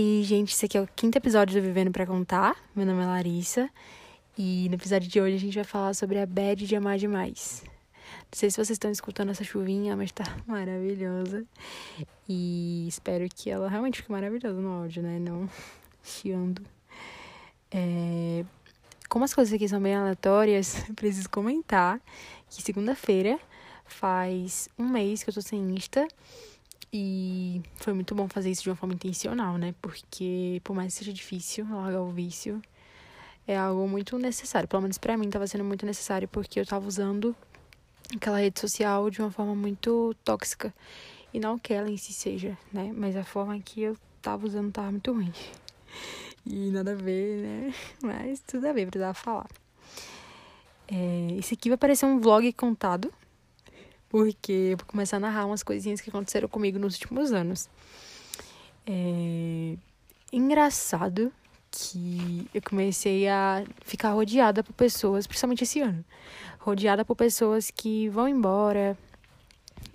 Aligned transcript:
E, 0.00 0.22
gente, 0.22 0.54
esse 0.54 0.64
aqui 0.64 0.78
é 0.78 0.80
o 0.80 0.86
quinto 0.86 1.18
episódio 1.18 1.60
do 1.60 1.66
Vivendo 1.66 1.90
para 1.90 2.06
Contar. 2.06 2.54
Meu 2.72 2.86
nome 2.86 3.02
é 3.02 3.06
Larissa. 3.06 3.68
E 4.38 4.68
no 4.68 4.76
episódio 4.76 5.08
de 5.08 5.20
hoje 5.20 5.34
a 5.34 5.40
gente 5.40 5.56
vai 5.56 5.64
falar 5.64 5.92
sobre 5.92 6.20
a 6.20 6.24
bad 6.24 6.64
de 6.64 6.76
amar 6.76 6.98
demais. 6.98 7.64
Não 7.66 8.30
sei 8.30 8.48
se 8.48 8.58
vocês 8.58 8.76
estão 8.76 8.92
escutando 8.92 9.30
essa 9.30 9.42
chuvinha, 9.42 9.96
mas 9.96 10.12
tá 10.12 10.22
maravilhosa. 10.46 11.44
E 12.28 12.86
espero 12.86 13.26
que 13.28 13.50
ela 13.50 13.68
realmente 13.68 13.96
fique 13.96 14.12
maravilhosa 14.12 14.60
no 14.60 14.68
áudio, 14.68 15.02
né? 15.02 15.18
Não 15.18 15.50
chiando. 16.00 16.62
É... 17.68 18.44
Como 19.08 19.24
as 19.24 19.34
coisas 19.34 19.52
aqui 19.52 19.68
são 19.68 19.82
bem 19.82 19.96
aleatórias, 19.96 20.76
preciso 20.94 21.28
comentar 21.28 22.00
que 22.48 22.62
segunda-feira 22.62 23.36
faz 23.84 24.68
um 24.78 24.88
mês 24.88 25.24
que 25.24 25.30
eu 25.30 25.34
tô 25.34 25.42
sem 25.42 25.58
Insta. 25.74 26.06
E 26.92 27.62
foi 27.76 27.92
muito 27.92 28.14
bom 28.14 28.28
fazer 28.28 28.50
isso 28.50 28.62
de 28.62 28.70
uma 28.70 28.76
forma 28.76 28.94
intencional, 28.94 29.58
né? 29.58 29.74
Porque, 29.82 30.60
por 30.64 30.74
mais 30.74 30.92
que 30.92 31.00
seja 31.00 31.12
difícil 31.12 31.66
largar 31.70 32.00
o 32.00 32.10
vício, 32.10 32.62
é 33.46 33.56
algo 33.56 33.86
muito 33.88 34.18
necessário. 34.18 34.68
Pelo 34.68 34.82
menos 34.82 34.98
para 34.98 35.16
mim 35.16 35.28
tava 35.28 35.46
sendo 35.46 35.64
muito 35.64 35.84
necessário, 35.84 36.28
porque 36.28 36.60
eu 36.60 36.66
tava 36.66 36.86
usando 36.86 37.34
aquela 38.14 38.38
rede 38.38 38.60
social 38.60 39.10
de 39.10 39.20
uma 39.20 39.30
forma 39.30 39.54
muito 39.54 40.14
tóxica. 40.24 40.72
E 41.32 41.38
não 41.38 41.58
que 41.58 41.74
ela 41.74 41.90
em 41.90 41.96
si 41.96 42.12
seja, 42.12 42.56
né? 42.72 42.92
Mas 42.94 43.16
a 43.16 43.24
forma 43.24 43.58
que 43.60 43.82
eu 43.82 43.96
tava 44.22 44.46
usando 44.46 44.72
tava 44.72 44.90
muito 44.90 45.12
ruim. 45.12 45.32
E 46.50 46.70
nada 46.70 46.92
a 46.92 46.94
ver, 46.94 47.42
né? 47.42 47.74
Mas 48.02 48.40
tudo 48.40 48.66
a 48.66 48.72
ver, 48.72 48.86
precisava 48.86 49.12
falar. 49.12 49.48
É, 50.86 51.36
esse 51.38 51.52
aqui 51.52 51.68
vai 51.68 51.76
parecer 51.76 52.06
um 52.06 52.18
vlog 52.18 52.50
contado, 52.54 53.12
porque 54.08 54.52
eu 54.72 54.76
vou 54.76 54.86
começar 54.86 55.18
a 55.18 55.20
narrar 55.20 55.46
umas 55.46 55.62
coisinhas 55.62 56.00
que 56.00 56.10
aconteceram 56.10 56.48
comigo 56.48 56.78
nos 56.78 56.94
últimos 56.94 57.32
anos. 57.32 57.68
É 58.86 59.76
engraçado 60.32 61.32
que 61.70 62.48
eu 62.54 62.62
comecei 62.62 63.28
a 63.28 63.64
ficar 63.82 64.12
rodeada 64.12 64.64
por 64.64 64.72
pessoas, 64.72 65.26
principalmente 65.26 65.64
esse 65.64 65.80
ano, 65.80 66.04
rodeada 66.58 67.04
por 67.04 67.14
pessoas 67.14 67.70
que 67.70 68.08
vão 68.08 68.26
embora 68.26 68.96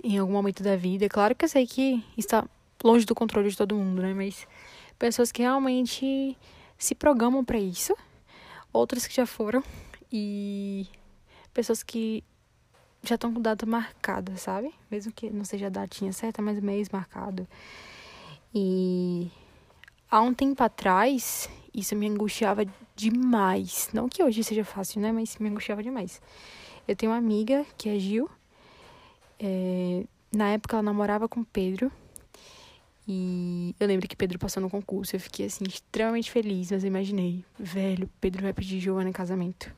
em 0.03 0.17
algum 0.17 0.33
momento 0.33 0.61
da 0.61 0.75
vida. 0.75 1.09
Claro 1.09 1.35
que 1.35 1.45
eu 1.45 1.49
sei 1.49 1.65
que 1.65 2.03
está 2.17 2.47
longe 2.83 3.05
do 3.05 3.15
controle 3.15 3.49
de 3.49 3.57
todo 3.57 3.75
mundo, 3.75 4.01
né? 4.01 4.13
Mas 4.13 4.47
pessoas 4.99 5.31
que 5.31 5.41
realmente 5.41 6.37
se 6.77 6.93
programam 6.93 7.43
para 7.43 7.57
isso, 7.57 7.95
outras 8.71 9.07
que 9.07 9.15
já 9.15 9.25
foram 9.25 9.63
e 10.11 10.87
pessoas 11.53 11.81
que 11.81 12.23
já 13.03 13.15
estão 13.15 13.33
com 13.33 13.41
data 13.41 13.65
marcada, 13.65 14.35
sabe? 14.37 14.73
Mesmo 14.89 15.11
que 15.11 15.29
não 15.29 15.43
seja 15.43 15.67
a 15.67 15.69
datinha 15.69 16.13
certa, 16.13 16.41
mas 16.41 16.59
mês 16.59 16.89
marcado. 16.89 17.45
E 18.55 19.29
há 20.09 20.21
um 20.21 20.33
tempo 20.33 20.63
atrás, 20.63 21.49
isso 21.73 21.95
me 21.95 22.07
angustiava 22.07 22.65
demais. 22.95 23.89
Não 23.93 24.07
que 24.07 24.23
hoje 24.23 24.43
seja 24.43 24.63
fácil, 24.63 25.01
né? 25.01 25.11
Mas 25.11 25.37
me 25.37 25.49
angustiava 25.49 25.83
demais. 25.83 26.21
Eu 26.87 26.95
tenho 26.95 27.11
uma 27.11 27.17
amiga 27.17 27.65
que 27.77 27.89
é 27.89 27.99
Gil. 27.99 28.29
É... 29.39 30.05
Na 30.31 30.49
época 30.49 30.77
ela 30.77 30.83
namorava 30.83 31.27
com 31.27 31.43
Pedro. 31.43 31.91
E 33.05 33.75
eu 33.79 33.85
lembro 33.85 34.07
que 34.07 34.15
Pedro 34.15 34.39
passou 34.39 34.63
no 34.63 34.69
concurso. 34.69 35.15
Eu 35.15 35.19
fiquei 35.19 35.47
assim, 35.47 35.65
extremamente 35.67 36.31
feliz, 36.31 36.71
mas 36.71 36.83
eu 36.83 36.87
imaginei, 36.87 37.43
velho, 37.59 38.09
Pedro 38.21 38.43
vai 38.43 38.53
pedir 38.53 38.79
Joana 38.79 39.09
em 39.09 39.13
casamento. 39.13 39.75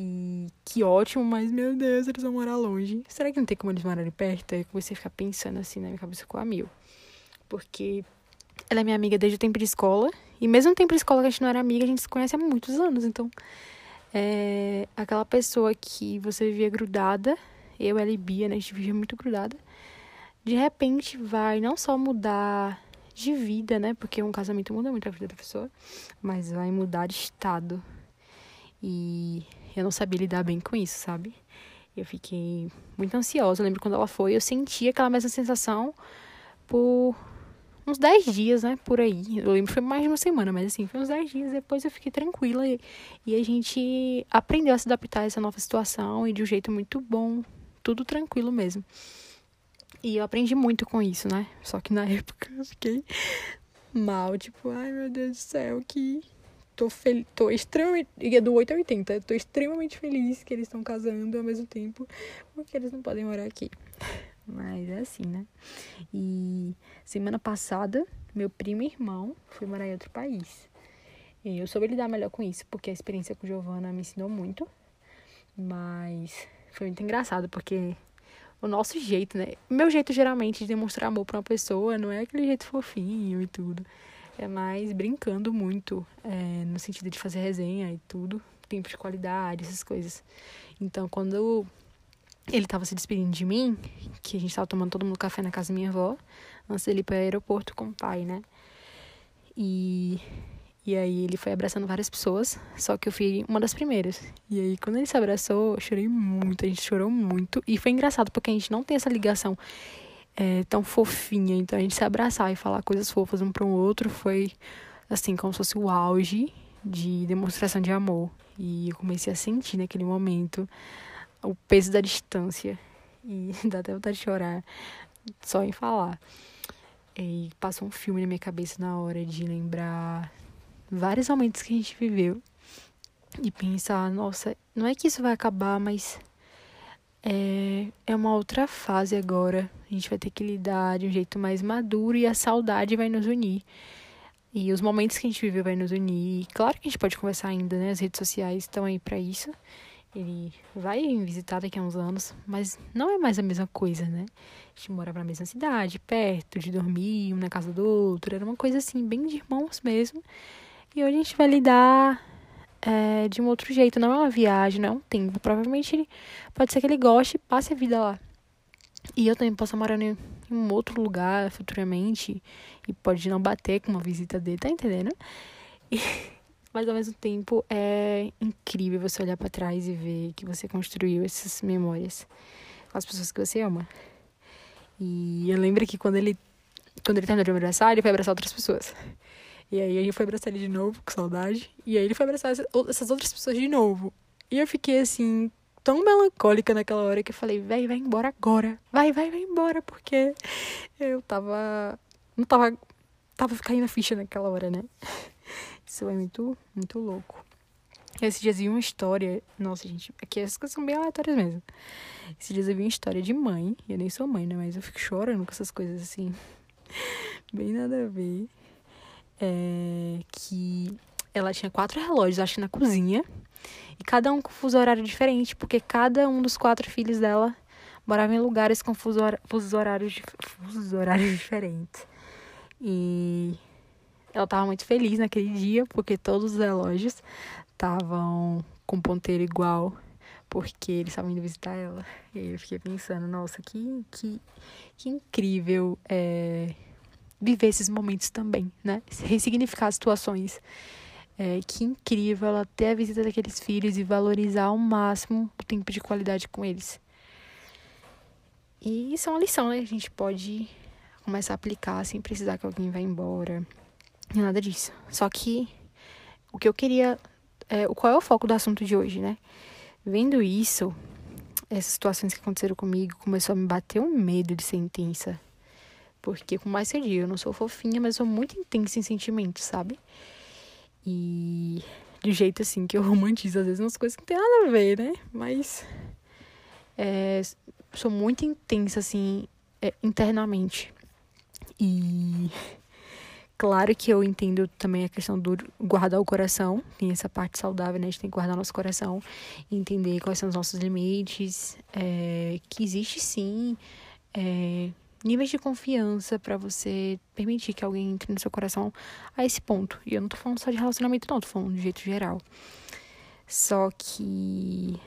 E 0.00 0.46
que 0.64 0.84
ótimo, 0.84 1.24
mas 1.24 1.50
meu 1.50 1.74
Deus, 1.74 2.06
eles 2.06 2.22
vão 2.22 2.32
morar 2.32 2.54
longe. 2.56 3.02
Será 3.08 3.32
que 3.32 3.38
não 3.38 3.44
tem 3.44 3.56
como 3.56 3.72
eles 3.72 3.82
morarem 3.82 4.12
perto? 4.12 4.54
Aí 4.54 4.62
comecei 4.62 4.94
a 4.94 4.96
ficar 4.96 5.10
pensando 5.10 5.58
assim 5.58 5.80
na 5.80 5.88
minha 5.88 5.98
cabeça 5.98 6.24
com 6.24 6.38
a 6.38 6.44
mil. 6.44 6.70
Porque 7.48 8.04
ela 8.70 8.80
é 8.80 8.84
minha 8.84 8.94
amiga 8.94 9.18
desde 9.18 9.34
o 9.34 9.38
tempo 9.40 9.58
de 9.58 9.64
escola. 9.64 10.08
E 10.40 10.46
mesmo 10.46 10.70
no 10.70 10.76
tempo 10.76 10.94
de 10.94 10.98
escola 10.98 11.22
que 11.22 11.26
a 11.26 11.30
gente 11.30 11.42
não 11.42 11.48
era 11.48 11.58
amiga, 11.58 11.82
a 11.82 11.88
gente 11.88 12.00
se 12.00 12.08
conhece 12.08 12.36
há 12.36 12.38
muitos 12.38 12.78
anos. 12.78 13.04
Então, 13.04 13.28
é 14.14 14.86
aquela 14.96 15.24
pessoa 15.24 15.74
que 15.74 16.20
você 16.20 16.44
vivia 16.44 16.70
grudada, 16.70 17.36
eu, 17.80 17.98
ela 17.98 18.08
e 18.08 18.16
Bia, 18.16 18.48
né? 18.48 18.54
A 18.54 18.58
gente 18.60 18.72
vivia 18.72 18.94
muito 18.94 19.16
grudada. 19.16 19.56
De 20.44 20.54
repente 20.54 21.16
vai 21.16 21.60
não 21.60 21.76
só 21.76 21.98
mudar 21.98 22.80
de 23.12 23.34
vida, 23.34 23.80
né? 23.80 23.94
Porque 23.94 24.22
um 24.22 24.30
casamento 24.30 24.72
muda 24.72 24.92
muito 24.92 25.08
a 25.08 25.10
vida 25.10 25.26
da 25.26 25.34
pessoa, 25.34 25.68
mas 26.22 26.52
vai 26.52 26.70
mudar 26.70 27.08
de 27.08 27.16
estado. 27.16 27.82
E 28.80 29.42
eu 29.78 29.84
não 29.84 29.90
sabia 29.90 30.18
lidar 30.18 30.42
bem 30.42 30.60
com 30.60 30.76
isso, 30.76 30.98
sabe? 30.98 31.34
Eu 31.96 32.04
fiquei 32.04 32.70
muito 32.96 33.16
ansiosa. 33.16 33.62
Eu 33.62 33.64
lembro 33.64 33.80
quando 33.80 33.94
ela 33.94 34.06
foi, 34.06 34.34
eu 34.34 34.40
senti 34.40 34.88
aquela 34.88 35.10
mesma 35.10 35.28
sensação 35.28 35.94
por 36.66 37.16
uns 37.86 37.98
10 37.98 38.26
dias, 38.26 38.62
né? 38.62 38.78
Por 38.84 39.00
aí. 39.00 39.38
Eu 39.38 39.52
lembro 39.52 39.68
que 39.68 39.74
foi 39.74 39.82
mais 39.82 40.02
de 40.02 40.08
uma 40.08 40.16
semana, 40.16 40.52
mas 40.52 40.66
assim, 40.66 40.86
foi 40.86 41.00
uns 41.00 41.08
10 41.08 41.30
dias. 41.30 41.52
Depois 41.52 41.84
eu 41.84 41.90
fiquei 41.90 42.12
tranquila 42.12 42.66
e, 42.66 42.78
e 43.26 43.34
a 43.34 43.44
gente 43.44 44.26
aprendeu 44.30 44.74
a 44.74 44.78
se 44.78 44.88
adaptar 44.88 45.20
a 45.20 45.24
essa 45.24 45.40
nova 45.40 45.58
situação 45.58 46.26
e 46.26 46.32
de 46.32 46.42
um 46.42 46.46
jeito 46.46 46.70
muito 46.70 47.00
bom. 47.00 47.42
Tudo 47.82 48.04
tranquilo 48.04 48.52
mesmo. 48.52 48.84
E 50.02 50.16
eu 50.16 50.24
aprendi 50.24 50.54
muito 50.54 50.86
com 50.86 51.02
isso, 51.02 51.26
né? 51.28 51.46
Só 51.62 51.80
que 51.80 51.92
na 51.92 52.04
época 52.08 52.50
eu 52.56 52.64
fiquei 52.64 53.04
mal, 53.92 54.36
tipo, 54.38 54.70
ai 54.70 54.92
meu 54.92 55.08
Deus 55.08 55.30
do 55.30 55.40
céu, 55.40 55.82
que 55.86 56.22
tô 56.78 56.88
feliz, 56.88 57.26
tô 57.34 57.50
extremamente, 57.50 58.08
é 58.20 58.40
do 58.40 58.54
8 58.54 58.72
a 58.72 58.76
80, 58.76 59.20
tô 59.22 59.34
extremamente 59.34 59.98
feliz 59.98 60.44
que 60.44 60.54
eles 60.54 60.68
estão 60.68 60.80
casando 60.80 61.36
ao 61.36 61.42
mesmo 61.42 61.66
tempo, 61.66 62.06
porque 62.54 62.76
eles 62.76 62.92
não 62.92 63.02
podem 63.02 63.24
morar 63.24 63.44
aqui. 63.44 63.68
Mas 64.46 64.88
é 64.88 65.00
assim, 65.00 65.24
né? 65.26 65.44
E 66.14 66.76
semana 67.04 67.36
passada, 67.36 68.06
meu 68.32 68.48
primo 68.48 68.82
e 68.82 68.86
irmão 68.86 69.34
foi 69.48 69.66
morar 69.66 69.88
em 69.88 69.92
outro 69.92 70.08
país. 70.10 70.70
E 71.44 71.58
eu 71.58 71.66
soube 71.66 71.88
lidar 71.88 72.08
melhor 72.08 72.30
com 72.30 72.44
isso, 72.44 72.64
porque 72.70 72.90
a 72.90 72.92
experiência 72.92 73.34
com 73.34 73.46
Giovana 73.46 73.92
me 73.92 74.00
ensinou 74.00 74.28
muito. 74.28 74.66
Mas 75.56 76.46
foi 76.70 76.86
muito 76.86 77.02
engraçado, 77.02 77.48
porque 77.48 77.96
o 78.62 78.68
nosso 78.68 79.00
jeito, 79.00 79.36
né? 79.36 79.54
Meu 79.68 79.90
jeito 79.90 80.12
geralmente 80.12 80.60
de 80.60 80.68
demonstrar 80.68 81.08
amor 81.08 81.24
pra 81.24 81.38
uma 81.38 81.42
pessoa 81.42 81.98
não 81.98 82.12
é 82.12 82.20
aquele 82.20 82.46
jeito 82.46 82.64
fofinho 82.64 83.42
e 83.42 83.48
tudo. 83.48 83.84
É 84.38 84.46
mais 84.46 84.92
brincando 84.92 85.52
muito, 85.52 86.06
é, 86.22 86.64
no 86.64 86.78
sentido 86.78 87.10
de 87.10 87.18
fazer 87.18 87.40
resenha 87.40 87.92
e 87.92 87.98
tudo, 88.06 88.40
tempo 88.68 88.88
de 88.88 88.96
qualidade, 88.96 89.64
essas 89.64 89.82
coisas. 89.82 90.22
Então, 90.80 91.08
quando 91.08 91.66
ele 92.52 92.66
tava 92.66 92.84
se 92.84 92.94
despedindo 92.94 93.30
de 93.30 93.44
mim, 93.44 93.76
que 94.22 94.36
a 94.36 94.40
gente 94.40 94.54
tava 94.54 94.66
tomando 94.66 94.90
todo 94.90 95.04
mundo 95.04 95.18
café 95.18 95.42
na 95.42 95.50
casa 95.50 95.68
da 95.68 95.74
minha 95.74 95.90
avó, 95.90 96.16
antes 96.70 96.84
dele 96.84 97.00
ir 97.00 97.02
para 97.02 97.16
o 97.16 97.18
aeroporto 97.18 97.74
com 97.74 97.86
o 97.86 97.92
pai, 97.92 98.24
né? 98.24 98.40
E, 99.56 100.20
e 100.86 100.96
aí 100.96 101.24
ele 101.24 101.36
foi 101.36 101.50
abraçando 101.50 101.86
várias 101.86 102.08
pessoas, 102.08 102.60
só 102.76 102.96
que 102.96 103.08
eu 103.08 103.12
fui 103.12 103.44
uma 103.48 103.58
das 103.58 103.74
primeiras. 103.74 104.22
E 104.48 104.60
aí 104.60 104.78
quando 104.78 104.96
ele 104.96 105.06
se 105.06 105.16
abraçou, 105.16 105.74
eu 105.74 105.80
chorei 105.80 106.06
muito, 106.06 106.64
a 106.64 106.68
gente 106.68 106.80
chorou 106.80 107.10
muito. 107.10 107.60
E 107.66 107.76
foi 107.76 107.90
engraçado 107.90 108.30
porque 108.30 108.50
a 108.50 108.54
gente 108.54 108.70
não 108.70 108.84
tem 108.84 108.94
essa 108.94 109.08
ligação 109.08 109.58
é, 110.38 110.62
tão 110.68 110.84
fofinha. 110.84 111.56
Então 111.56 111.76
a 111.76 111.82
gente 111.82 111.94
se 111.94 112.04
abraçar 112.04 112.52
e 112.52 112.56
falar 112.56 112.82
coisas 112.82 113.10
fofas 113.10 113.42
um 113.42 113.50
para 113.50 113.64
o 113.64 113.68
outro 113.68 114.08
foi 114.08 114.52
assim, 115.10 115.34
como 115.34 115.52
se 115.52 115.58
fosse 115.58 115.76
o 115.76 115.90
auge 115.90 116.54
de 116.84 117.26
demonstração 117.26 117.80
de 117.80 117.90
amor. 117.90 118.30
E 118.56 118.88
eu 118.90 118.96
comecei 118.96 119.32
a 119.32 119.36
sentir 119.36 119.76
naquele 119.76 120.04
momento 120.04 120.68
o 121.42 121.54
peso 121.66 121.90
da 121.90 122.00
distância. 122.00 122.78
E 123.24 123.50
dá 123.66 123.80
até 123.80 123.92
vontade 123.92 124.16
de 124.16 124.22
chorar 124.22 124.64
só 125.40 125.64
em 125.64 125.72
falar. 125.72 126.18
E 127.16 127.50
passou 127.58 127.88
um 127.88 127.90
filme 127.90 128.20
na 128.20 128.26
minha 128.28 128.38
cabeça 128.38 128.76
na 128.78 128.96
hora 128.96 129.24
de 129.24 129.44
lembrar 129.44 130.32
vários 130.88 131.28
momentos 131.28 131.62
que 131.62 131.74
a 131.74 131.76
gente 131.76 131.96
viveu. 131.98 132.40
E 133.42 133.50
pensar, 133.50 134.08
nossa, 134.10 134.56
não 134.74 134.86
é 134.86 134.94
que 134.94 135.08
isso 135.08 135.20
vai 135.20 135.32
acabar, 135.32 135.80
mas 135.80 136.18
é, 137.22 137.88
é 138.06 138.16
uma 138.16 138.34
outra 138.34 138.66
fase 138.66 139.16
agora. 139.16 139.70
A 139.90 139.94
gente 139.94 140.08
vai 140.08 140.18
ter 140.18 140.30
que 140.30 140.44
lidar 140.44 140.98
de 140.98 141.06
um 141.06 141.10
jeito 141.10 141.38
mais 141.38 141.62
maduro 141.62 142.16
e 142.16 142.26
a 142.26 142.34
saudade 142.34 142.96
vai 142.96 143.08
nos 143.08 143.26
unir. 143.26 143.62
E 144.52 144.72
os 144.72 144.80
momentos 144.80 145.18
que 145.18 145.26
a 145.26 145.30
gente 145.30 145.40
viveu 145.40 145.62
vai 145.62 145.76
nos 145.76 145.90
unir. 145.90 146.46
Claro 146.54 146.74
que 146.74 146.88
a 146.88 146.90
gente 146.90 146.98
pode 146.98 147.18
conversar 147.18 147.48
ainda, 147.48 147.76
né? 147.76 147.90
As 147.90 148.00
redes 148.00 148.18
sociais 148.18 148.64
estão 148.64 148.84
aí 148.84 148.98
para 148.98 149.18
isso. 149.18 149.50
Ele 150.14 150.52
vai 150.74 151.00
visitar 151.18 151.60
daqui 151.60 151.78
a 151.78 151.82
uns 151.82 151.94
anos, 151.94 152.34
mas 152.46 152.78
não 152.94 153.10
é 153.10 153.18
mais 153.18 153.38
a 153.38 153.42
mesma 153.42 153.66
coisa, 153.66 154.06
né? 154.06 154.24
A 154.74 154.78
gente 154.78 154.90
morava 154.90 155.18
na 155.18 155.24
mesma 155.24 155.44
cidade, 155.44 155.98
perto, 155.98 156.58
de 156.58 156.70
dormir 156.70 157.34
um 157.34 157.36
na 157.36 157.50
casa 157.50 157.72
do 157.72 157.84
outro. 157.84 158.34
Era 158.34 158.44
uma 158.44 158.56
coisa 158.56 158.78
assim, 158.78 159.06
bem 159.06 159.26
de 159.26 159.36
irmãos 159.36 159.80
mesmo. 159.82 160.22
E 160.96 161.04
hoje 161.04 161.14
a 161.14 161.18
gente 161.18 161.36
vai 161.36 161.46
lidar 161.46 162.24
é, 162.82 163.28
de 163.28 163.40
um 163.40 163.46
outro 163.46 163.72
jeito. 163.72 163.98
Não 164.00 164.12
é 164.12 164.16
uma 164.18 164.30
viagem, 164.30 164.80
não 164.80 164.88
é 164.88 164.92
um 164.92 165.00
tempo. 165.00 165.38
Provavelmente 165.40 165.96
ele, 165.96 166.08
pode 166.54 166.72
ser 166.72 166.80
que 166.80 166.86
ele 166.86 166.96
goste 166.96 167.36
e 167.36 167.38
passe 167.38 167.72
a 167.72 167.76
vida 167.76 167.98
lá. 167.98 168.20
E 169.16 169.26
eu 169.26 169.36
também 169.36 169.54
posso 169.54 169.76
morar 169.76 170.00
em 170.00 170.16
um 170.50 170.72
outro 170.72 171.00
lugar 171.00 171.50
futuramente. 171.50 172.42
E 172.86 172.92
pode 172.92 173.28
não 173.28 173.40
bater 173.40 173.80
com 173.80 173.92
uma 173.92 174.00
visita 174.00 174.38
dele, 174.40 174.58
tá 174.58 174.68
entendendo? 174.68 175.14
E 175.90 176.00
mas 176.72 176.86
ao 176.86 176.94
mesmo 176.94 177.14
tempo 177.14 177.64
é 177.68 178.30
incrível 178.40 179.00
você 179.00 179.22
olhar 179.22 179.36
para 179.36 179.48
trás 179.48 179.88
e 179.88 179.92
ver 179.92 180.32
que 180.34 180.44
você 180.44 180.68
construiu 180.68 181.24
essas 181.24 181.62
memórias 181.62 182.26
com 182.92 182.98
as 182.98 183.04
pessoas 183.04 183.32
que 183.32 183.44
você 183.44 183.60
ama. 183.60 183.88
E 185.00 185.50
eu 185.50 185.58
lembro 185.58 185.86
que 185.86 185.96
quando 185.96 186.16
ele 186.16 186.36
quando 187.04 187.18
ele 187.18 187.26
terminou 187.26 187.44
de 187.44 187.50
abraçar, 187.50 187.92
ele 187.92 188.02
foi 188.02 188.10
abraçar 188.10 188.32
outras 188.32 188.52
pessoas. 188.52 188.94
E 189.70 189.80
aí 189.80 190.02
gente 190.02 190.12
foi 190.12 190.24
abraçar 190.24 190.52
ele 190.52 190.60
de 190.60 190.68
novo, 190.68 191.02
com 191.04 191.12
saudade. 191.12 191.70
E 191.84 191.98
aí 191.98 192.04
ele 192.04 192.14
foi 192.14 192.24
abraçar 192.24 192.52
essas 192.52 193.10
outras 193.10 193.32
pessoas 193.32 193.56
de 193.56 193.68
novo. 193.68 194.12
E 194.50 194.58
eu 194.58 194.66
fiquei 194.66 195.00
assim, 195.00 195.50
tão 195.84 196.02
melancólica 196.02 196.72
naquela 196.72 197.02
hora 197.02 197.22
que 197.22 197.30
eu 197.30 197.34
falei, 197.34 197.60
véi, 197.60 197.86
vai 197.86 197.96
embora 197.96 198.28
agora. 198.28 198.78
Vai, 198.92 199.12
vai, 199.12 199.30
vai 199.30 199.40
embora, 199.40 199.82
porque 199.82 200.34
eu 200.98 201.22
tava. 201.22 201.98
Não 202.36 202.44
tava. 202.44 202.76
Tava 203.36 203.56
caindo 203.56 203.84
a 203.84 203.88
ficha 203.88 204.16
naquela 204.16 204.48
hora, 204.48 204.70
né? 204.70 204.82
Isso 205.86 206.08
é 206.08 206.12
muito, 206.12 206.56
muito 206.74 206.98
louco. 206.98 207.44
Esses 208.20 208.40
dias 208.40 208.58
vi 208.58 208.68
uma 208.68 208.80
história. 208.80 209.42
Nossa, 209.58 209.86
gente, 209.86 210.12
aqui 210.20 210.40
essas 210.40 210.56
coisas 210.56 210.74
são 210.74 210.84
bem 210.84 210.96
aleatórias 210.96 211.36
mesmo. 211.36 211.62
Esses 212.38 212.52
dias 212.52 212.68
eu 212.68 212.74
vi 212.74 212.82
uma 212.82 212.88
história 212.88 213.22
de 213.22 213.32
mãe. 213.32 213.76
Eu 213.88 213.96
nem 213.96 214.10
sou 214.10 214.26
mãe, 214.26 214.46
né? 214.46 214.56
Mas 214.56 214.76
eu 214.76 214.82
fico 214.82 214.98
chorando 214.98 215.44
com 215.44 215.52
essas 215.52 215.70
coisas 215.70 216.02
assim. 216.02 216.34
Bem 217.52 217.72
nada 217.72 218.04
a 218.04 218.08
ver. 218.08 218.48
É, 219.40 220.20
que 220.32 220.96
ela 221.32 221.52
tinha 221.52 221.70
quatro 221.70 222.00
relógios, 222.00 222.38
acho 222.38 222.56
que 222.56 222.60
na 222.60 222.68
cozinha. 222.68 223.24
E 223.98 224.04
cada 224.04 224.32
um 224.32 224.40
com 224.40 224.50
fuso 224.50 224.78
horário 224.78 225.02
diferente, 225.02 225.54
porque 225.56 225.80
cada 225.80 226.28
um 226.28 226.40
dos 226.42 226.56
quatro 226.56 226.90
filhos 226.90 227.18
dela 227.18 227.54
morava 228.06 228.34
em 228.34 228.40
lugares 228.40 228.80
com 228.80 228.94
fuso, 228.94 229.20
horários, 229.76 230.20
horários 230.94 231.30
diferentes. 231.38 232.06
E 232.80 233.54
ela 234.32 234.44
estava 234.44 234.66
muito 234.66 234.84
feliz 234.84 235.18
naquele 235.18 235.52
dia, 235.52 235.84
porque 235.86 236.16
todos 236.16 236.52
os 236.52 236.58
relógios 236.58 237.22
estavam 237.72 238.64
com 238.86 239.00
ponteiro 239.00 239.42
igual, 239.42 239.94
porque 240.48 240.92
eles 240.92 241.08
estavam 241.08 241.30
indo 241.30 241.42
visitar 241.42 241.74
ela. 241.74 242.04
E 242.34 242.52
eu 242.52 242.58
fiquei 242.58 242.78
pensando, 242.78 243.26
nossa, 243.26 243.60
que, 243.60 244.04
que, 244.10 244.40
que 244.96 245.08
incrível 245.10 245.98
é, 246.08 246.74
viver 247.40 247.68
esses 247.68 247.88
momentos 247.88 248.30
também, 248.30 248.70
né? 248.82 249.02
Ressignificar 249.24 249.90
situações. 249.90 250.60
É, 251.40 251.60
que 251.64 251.84
incrível 251.84 252.48
ela 252.48 252.66
ter 252.74 252.86
a 252.88 252.94
visita 252.94 253.22
daqueles 253.22 253.60
filhos 253.60 253.96
e 253.96 254.02
valorizar 254.02 254.64
ao 254.64 254.76
máximo 254.76 255.48
o 255.56 255.64
tempo 255.64 255.92
de 255.92 256.00
qualidade 256.00 256.48
com 256.48 256.64
eles. 256.64 257.00
E 258.80 259.14
isso 259.14 259.28
é 259.28 259.32
uma 259.32 259.38
lição, 259.38 259.68
né? 259.68 259.78
A 259.78 259.84
gente 259.84 260.10
pode 260.10 260.68
começar 261.22 261.54
a 261.54 261.56
aplicar 261.56 262.04
sem 262.04 262.20
precisar 262.20 262.58
que 262.58 262.66
alguém 262.66 262.90
vá 262.90 262.98
embora. 262.98 263.64
E 264.34 264.38
nada 264.40 264.60
disso. 264.60 264.92
Só 265.08 265.28
que 265.28 265.68
o 266.52 266.58
que 266.58 266.68
eu 266.68 266.74
queria. 266.74 267.18
É, 267.68 267.86
qual 267.86 268.12
é 268.12 268.16
o 268.16 268.20
foco 268.20 268.46
do 268.46 268.54
assunto 268.54 268.84
de 268.84 268.96
hoje, 268.96 269.20
né? 269.20 269.36
Vendo 270.04 270.42
isso, 270.42 270.94
essas 271.68 271.92
situações 271.92 272.32
que 272.32 272.40
aconteceram 272.40 272.74
comigo, 272.74 273.16
começou 273.18 273.52
a 273.52 273.56
me 273.56 273.66
bater 273.66 274.00
um 274.00 274.16
medo 274.16 274.56
de 274.56 274.62
ser 274.62 274.76
intensa. 274.76 275.38
Porque, 276.34 276.58
com 276.58 276.68
mais 276.68 276.88
diga, 276.90 277.06
eu 277.06 277.28
não 277.28 277.36
sou 277.36 277.52
fofinha, 277.52 278.00
mas 278.00 278.16
sou 278.16 278.26
muito 278.26 278.58
intensa 278.58 278.98
em 278.98 279.02
sentimentos, 279.02 279.64
sabe? 279.64 279.98
E 281.06 281.82
de 282.22 282.32
jeito 282.32 282.62
assim 282.62 282.86
que 282.86 282.96
eu 282.96 283.02
romantizo 283.04 283.58
às 283.58 283.66
vezes 283.66 283.80
umas 283.80 283.96
coisas 283.96 284.16
que 284.16 284.22
não 284.22 284.26
tem 284.26 284.36
nada 284.36 284.68
a 284.68 284.70
ver, 284.70 284.98
né? 284.98 285.12
Mas 285.32 285.84
é, 286.96 287.40
sou 287.94 288.10
muito 288.10 288.44
intensa 288.44 289.00
assim 289.00 289.46
é, 289.80 289.92
internamente. 290.02 290.92
E 291.80 292.50
claro 293.56 293.94
que 293.94 294.10
eu 294.10 294.22
entendo 294.22 294.66
também 294.78 295.04
a 295.04 295.08
questão 295.08 295.38
do 295.38 295.56
guardar 295.80 296.20
o 296.20 296.24
coração, 296.24 296.82
tem 296.98 297.10
essa 297.10 297.28
parte 297.28 297.58
saudável, 297.58 298.00
né? 298.00 298.08
A 298.08 298.10
gente 298.10 298.20
tem 298.20 298.30
que 298.30 298.34
guardar 298.34 298.56
nosso 298.56 298.72
coração, 298.72 299.22
entender 299.70 300.20
quais 300.20 300.38
são 300.38 300.48
os 300.48 300.54
nossos 300.54 300.78
limites, 300.80 301.78
é, 301.94 302.60
que 302.68 302.82
existe 302.82 303.20
sim. 303.20 303.76
É, 304.34 304.90
níveis 305.24 305.50
de 305.50 305.58
confiança 305.58 306.38
para 306.38 306.56
você 306.56 307.18
permitir 307.34 307.72
que 307.72 307.84
alguém 307.84 308.12
entre 308.12 308.32
no 308.32 308.38
seu 308.38 308.50
coração 308.50 308.92
a 309.36 309.44
esse 309.44 309.60
ponto. 309.60 310.00
E 310.06 310.14
eu 310.14 310.20
não 310.20 310.28
tô 310.28 310.36
falando 310.36 310.58
só 310.58 310.70
de 310.70 310.76
relacionamento, 310.76 311.26
não, 311.30 311.40
tô 311.40 311.48
falando 311.48 311.74
de 311.74 311.80
jeito 311.80 312.00
geral. 312.00 312.40
Só 313.46 313.88
que 313.96 315.00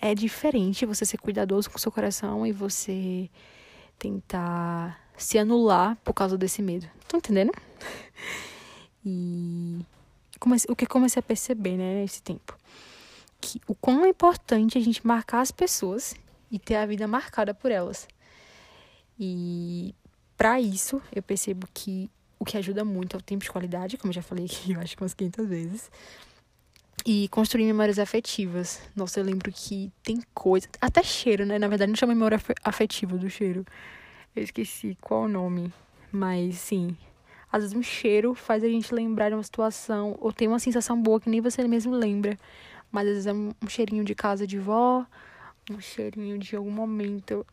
é 0.00 0.14
diferente 0.14 0.84
você 0.84 1.06
ser 1.06 1.18
cuidadoso 1.18 1.70
com 1.70 1.76
o 1.76 1.80
seu 1.80 1.90
coração 1.90 2.46
e 2.46 2.52
você 2.52 3.30
tentar 3.98 5.00
se 5.16 5.38
anular 5.38 5.96
por 6.04 6.12
causa 6.12 6.36
desse 6.36 6.60
medo. 6.60 6.88
Tô 7.08 7.16
entendendo? 7.16 7.52
E 9.04 9.84
o 10.68 10.76
que 10.76 10.86
comecei 10.86 11.18
a 11.18 11.22
perceber, 11.22 11.76
né, 11.76 12.00
nesse 12.00 12.22
tempo, 12.22 12.56
que 13.40 13.60
o 13.66 13.74
quão 13.74 14.04
é 14.04 14.08
importante 14.08 14.78
a 14.78 14.80
gente 14.80 15.04
marcar 15.04 15.40
as 15.40 15.50
pessoas 15.50 16.14
e 16.50 16.58
ter 16.58 16.76
a 16.76 16.86
vida 16.86 17.08
marcada 17.08 17.52
por 17.52 17.72
elas. 17.72 18.06
E 19.18 19.94
para 20.36 20.60
isso, 20.60 21.00
eu 21.14 21.22
percebo 21.22 21.68
que 21.72 22.10
o 22.42 22.44
que 22.44 22.56
ajuda 22.56 22.84
muito 22.84 23.16
é 23.16 23.18
o 23.20 23.22
tempo 23.22 23.44
de 23.44 23.50
qualidade, 23.50 23.96
como 23.96 24.10
eu 24.10 24.14
já 24.14 24.22
falei 24.22 24.46
aqui, 24.46 24.72
eu 24.74 24.80
acho 24.80 24.96
que 24.96 25.02
umas 25.02 25.14
500 25.14 25.46
vezes. 25.46 25.90
E 27.06 27.28
construir 27.28 27.64
memórias 27.64 27.98
afetivas. 27.98 28.80
Nossa, 28.94 29.20
eu 29.20 29.24
lembro 29.24 29.50
que 29.52 29.92
tem 30.02 30.20
coisa. 30.34 30.68
Até 30.80 31.02
cheiro, 31.02 31.44
né? 31.44 31.58
Na 31.58 31.68
verdade, 31.68 31.90
não 31.90 31.96
chama 31.96 32.14
memória 32.14 32.40
afetiva 32.64 33.16
do 33.16 33.28
cheiro. 33.28 33.64
Eu 34.34 34.42
esqueci 34.42 34.96
qual 35.00 35.24
o 35.24 35.28
nome. 35.28 35.72
Mas, 36.12 36.56
sim. 36.56 36.96
Às 37.50 37.62
vezes 37.62 37.76
um 37.76 37.82
cheiro 37.82 38.34
faz 38.34 38.62
a 38.62 38.68
gente 38.68 38.94
lembrar 38.94 39.30
de 39.30 39.34
uma 39.34 39.42
situação. 39.42 40.16
Ou 40.20 40.32
tem 40.32 40.46
uma 40.46 40.60
sensação 40.60 41.00
boa 41.00 41.20
que 41.20 41.28
nem 41.28 41.40
você 41.40 41.66
mesmo 41.66 41.92
lembra. 41.92 42.38
Mas 42.90 43.08
às 43.08 43.12
vezes 43.14 43.26
é 43.26 43.32
um 43.32 43.68
cheirinho 43.68 44.04
de 44.04 44.14
casa 44.14 44.46
de 44.46 44.58
vó. 44.58 45.04
Um 45.70 45.80
cheirinho 45.80 46.38
de 46.38 46.54
algum 46.54 46.70
momento. 46.70 47.44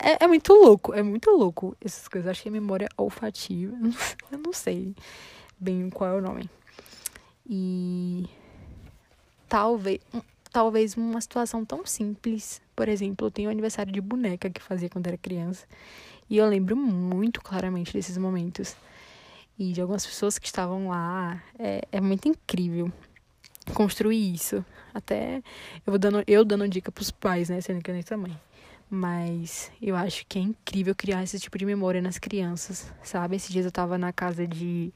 É, 0.00 0.24
é, 0.24 0.26
muito 0.26 0.52
louco, 0.52 0.92
é 0.94 1.02
muito 1.02 1.30
louco 1.30 1.76
essas 1.80 2.08
coisas. 2.08 2.30
Acho 2.30 2.42
que 2.42 2.48
é 2.48 2.52
memória 2.52 2.88
olfativa. 2.96 3.76
Eu 4.30 4.38
não 4.38 4.52
sei 4.52 4.94
bem 5.58 5.90
qual 5.90 6.10
é 6.10 6.14
o 6.14 6.20
nome. 6.20 6.48
E 7.48 8.26
talvez, 9.48 10.00
talvez 10.52 10.96
uma 10.96 11.20
situação 11.20 11.64
tão 11.64 11.84
simples. 11.84 12.60
Por 12.74 12.88
exemplo, 12.88 13.26
eu 13.26 13.30
tenho 13.30 13.48
um 13.48 13.52
aniversário 13.52 13.92
de 13.92 14.00
boneca 14.00 14.50
que 14.50 14.60
fazia 14.60 14.88
quando 14.88 15.06
era 15.06 15.16
criança. 15.16 15.66
E 16.28 16.38
eu 16.38 16.46
lembro 16.46 16.76
muito 16.76 17.40
claramente 17.40 17.92
desses 17.92 18.18
momentos. 18.18 18.76
E 19.58 19.72
de 19.72 19.80
algumas 19.80 20.04
pessoas 20.04 20.38
que 20.38 20.46
estavam 20.46 20.88
lá. 20.88 21.42
É, 21.58 21.82
é 21.92 22.00
muito 22.00 22.28
incrível 22.28 22.90
construir 23.74 24.34
isso. 24.34 24.64
Até 24.92 25.36
eu 25.86 25.92
vou 25.92 25.98
dando, 25.98 26.24
eu 26.26 26.44
dando 26.44 26.68
dica 26.68 26.90
pros 26.90 27.10
pais, 27.10 27.48
né? 27.48 27.60
Sendo 27.60 27.82
que 27.82 27.90
eu 27.90 27.94
nem 27.94 28.04
mãe. 28.18 28.38
Mas 28.94 29.72
eu 29.82 29.96
acho 29.96 30.24
que 30.28 30.38
é 30.38 30.42
incrível 30.42 30.94
criar 30.94 31.20
esse 31.24 31.40
tipo 31.40 31.58
de 31.58 31.66
memória 31.66 32.00
nas 32.00 32.16
crianças, 32.16 32.92
sabe? 33.02 33.34
Esses 33.34 33.50
dias 33.50 33.64
eu 33.64 33.72
tava 33.72 33.98
na 33.98 34.12
casa 34.12 34.46
de 34.46 34.94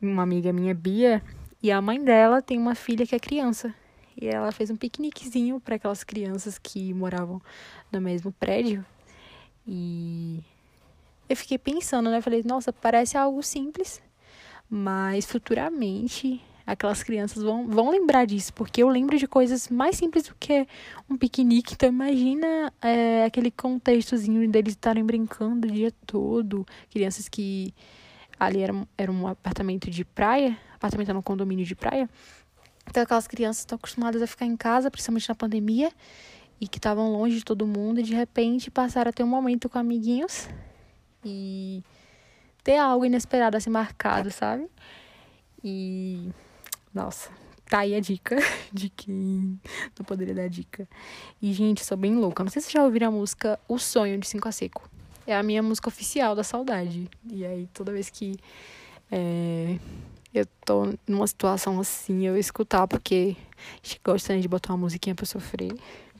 uma 0.00 0.22
amiga 0.22 0.52
minha, 0.52 0.72
Bia, 0.72 1.20
e 1.60 1.72
a 1.72 1.82
mãe 1.82 2.00
dela 2.00 2.40
tem 2.40 2.56
uma 2.56 2.76
filha 2.76 3.04
que 3.04 3.16
é 3.16 3.18
criança. 3.18 3.74
E 4.16 4.28
ela 4.28 4.52
fez 4.52 4.70
um 4.70 4.76
piqueniquezinho 4.76 5.58
para 5.58 5.74
aquelas 5.74 6.04
crianças 6.04 6.56
que 6.56 6.94
moravam 6.94 7.42
no 7.90 8.00
mesmo 8.00 8.30
prédio. 8.30 8.86
E 9.66 10.40
eu 11.28 11.36
fiquei 11.36 11.58
pensando, 11.58 12.08
né? 12.08 12.20
Falei, 12.20 12.44
nossa, 12.46 12.72
parece 12.72 13.18
algo 13.18 13.42
simples, 13.42 14.00
mas 14.70 15.26
futuramente 15.26 16.40
aquelas 16.66 17.02
crianças 17.02 17.42
vão, 17.42 17.68
vão 17.68 17.90
lembrar 17.90 18.26
disso, 18.26 18.52
porque 18.52 18.82
eu 18.82 18.88
lembro 18.88 19.16
de 19.16 19.28
coisas 19.28 19.68
mais 19.68 19.96
simples 19.96 20.24
do 20.24 20.34
que 20.34 20.66
um 21.08 21.16
piquenique. 21.16 21.74
Então, 21.74 21.88
imagina 21.88 22.72
é, 22.82 23.24
aquele 23.24 23.50
contextozinho 23.50 24.48
deles 24.50 24.72
estarem 24.72 25.04
brincando 25.04 25.68
o 25.68 25.70
dia 25.70 25.92
todo. 26.04 26.66
Crianças 26.90 27.28
que 27.28 27.72
ali 28.38 28.62
era, 28.62 28.74
era 28.98 29.12
um 29.12 29.28
apartamento 29.28 29.88
de 29.88 30.04
praia, 30.04 30.58
apartamento 30.74 31.08
era 31.10 31.18
um 31.18 31.22
condomínio 31.22 31.64
de 31.64 31.76
praia. 31.76 32.10
Então, 32.88 33.02
aquelas 33.02 33.28
crianças 33.28 33.60
estão 33.60 33.76
acostumadas 33.76 34.20
a 34.20 34.26
ficar 34.26 34.46
em 34.46 34.56
casa, 34.56 34.90
principalmente 34.90 35.28
na 35.28 35.34
pandemia, 35.34 35.92
e 36.60 36.66
que 36.66 36.78
estavam 36.78 37.12
longe 37.12 37.36
de 37.36 37.44
todo 37.44 37.66
mundo, 37.66 38.00
e 38.00 38.02
de 38.02 38.14
repente 38.14 38.70
passaram 38.70 39.10
a 39.10 39.12
ter 39.12 39.22
um 39.22 39.28
momento 39.28 39.68
com 39.68 39.78
amiguinhos 39.78 40.48
e 41.24 41.82
ter 42.64 42.76
algo 42.76 43.04
inesperado 43.04 43.56
assim 43.56 43.70
marcado, 43.70 44.30
sabe? 44.30 44.68
E 45.62 46.30
nossa, 46.96 47.28
tá 47.68 47.80
aí 47.80 47.94
a 47.94 48.00
dica 48.00 48.36
de 48.72 48.88
quem 48.88 49.60
não 49.98 50.06
poderia 50.06 50.34
dar 50.34 50.48
dica. 50.48 50.88
E, 51.42 51.52
gente, 51.52 51.84
sou 51.84 51.94
bem 51.94 52.16
louca. 52.16 52.42
Não 52.42 52.50
sei 52.50 52.62
se 52.62 52.68
vocês 52.68 52.72
já 52.72 52.82
ouviram 52.82 53.08
a 53.08 53.10
música 53.10 53.60
O 53.68 53.78
Sonho 53.78 54.18
de 54.18 54.26
Cinco 54.26 54.48
a 54.48 54.52
Seco. 54.52 54.88
É 55.26 55.36
a 55.36 55.42
minha 55.42 55.62
música 55.62 55.88
oficial 55.88 56.34
da 56.34 56.42
saudade. 56.42 57.06
E 57.30 57.44
aí, 57.44 57.68
toda 57.74 57.92
vez 57.92 58.08
que 58.08 58.38
é, 59.12 59.78
eu 60.32 60.46
tô 60.64 60.94
numa 61.06 61.26
situação 61.26 61.78
assim, 61.78 62.26
eu 62.26 62.34
escutar, 62.38 62.88
porque 62.88 63.36
a 63.58 63.86
gente 63.86 64.00
gosta 64.02 64.34
né, 64.34 64.40
de 64.40 64.48
botar 64.48 64.72
uma 64.72 64.78
musiquinha 64.78 65.14
pra 65.14 65.26
sofrer. 65.26 65.74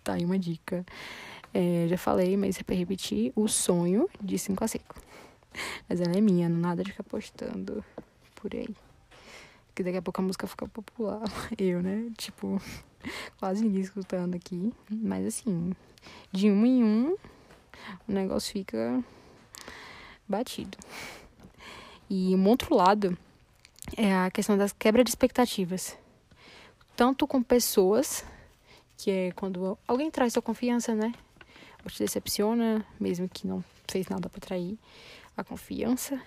Tá 0.04 0.12
aí 0.12 0.26
uma 0.26 0.38
dica. 0.38 0.85
É, 1.54 1.87
já 1.88 1.97
falei, 1.97 2.37
mas 2.37 2.61
é 2.61 2.62
pra 2.62 2.76
repetir. 2.76 3.33
O 3.35 3.49
Sonho 3.49 4.11
de 4.21 4.38
Cinco 4.38 4.62
a 4.62 4.68
Seco. 4.68 4.95
Mas 5.88 6.02
ela 6.02 6.14
é 6.14 6.21
minha, 6.21 6.50
nada 6.50 6.85
de 6.85 6.90
ficar 6.90 7.04
postando 7.04 7.83
por 8.35 8.54
aí 8.54 8.68
que 9.76 9.83
daqui 9.83 9.99
a 9.99 10.02
pouco 10.02 10.23
a 10.23 10.25
música 10.25 10.47
fica 10.47 10.66
popular. 10.66 11.21
Eu, 11.59 11.83
né? 11.83 12.11
Tipo, 12.16 12.61
quase 13.38 13.62
ninguém 13.62 13.83
escutando 13.83 14.35
aqui. 14.35 14.73
Mas 14.90 15.26
assim, 15.26 15.73
de 16.33 16.50
um 16.50 16.64
em 16.64 16.83
um, 16.83 17.16
o 18.09 18.12
negócio 18.12 18.52
fica 18.52 19.04
batido. 20.26 20.78
E 22.09 22.35
um 22.35 22.49
outro 22.49 22.75
lado 22.75 23.16
é 23.99 24.14
a 24.14 24.30
questão 24.30 24.56
das 24.56 24.73
quebra 24.73 25.04
de 25.04 25.11
expectativas. 25.11 25.97
Tanto 26.97 27.26
com 27.26 27.42
pessoas, 27.42 28.25
que 28.97 29.11
é 29.11 29.33
quando 29.33 29.78
alguém 29.87 30.11
traz 30.11 30.33
sua 30.33 30.40
confiança, 30.40 30.95
né? 30.95 31.12
Ou 31.85 31.90
te 31.90 31.99
decepciona, 31.99 32.83
mesmo 32.99 33.28
que 33.28 33.47
não 33.47 33.62
fez 33.87 34.09
nada 34.09 34.30
para 34.30 34.40
trair 34.40 34.78
a 35.37 35.45
confiança. 35.45 36.18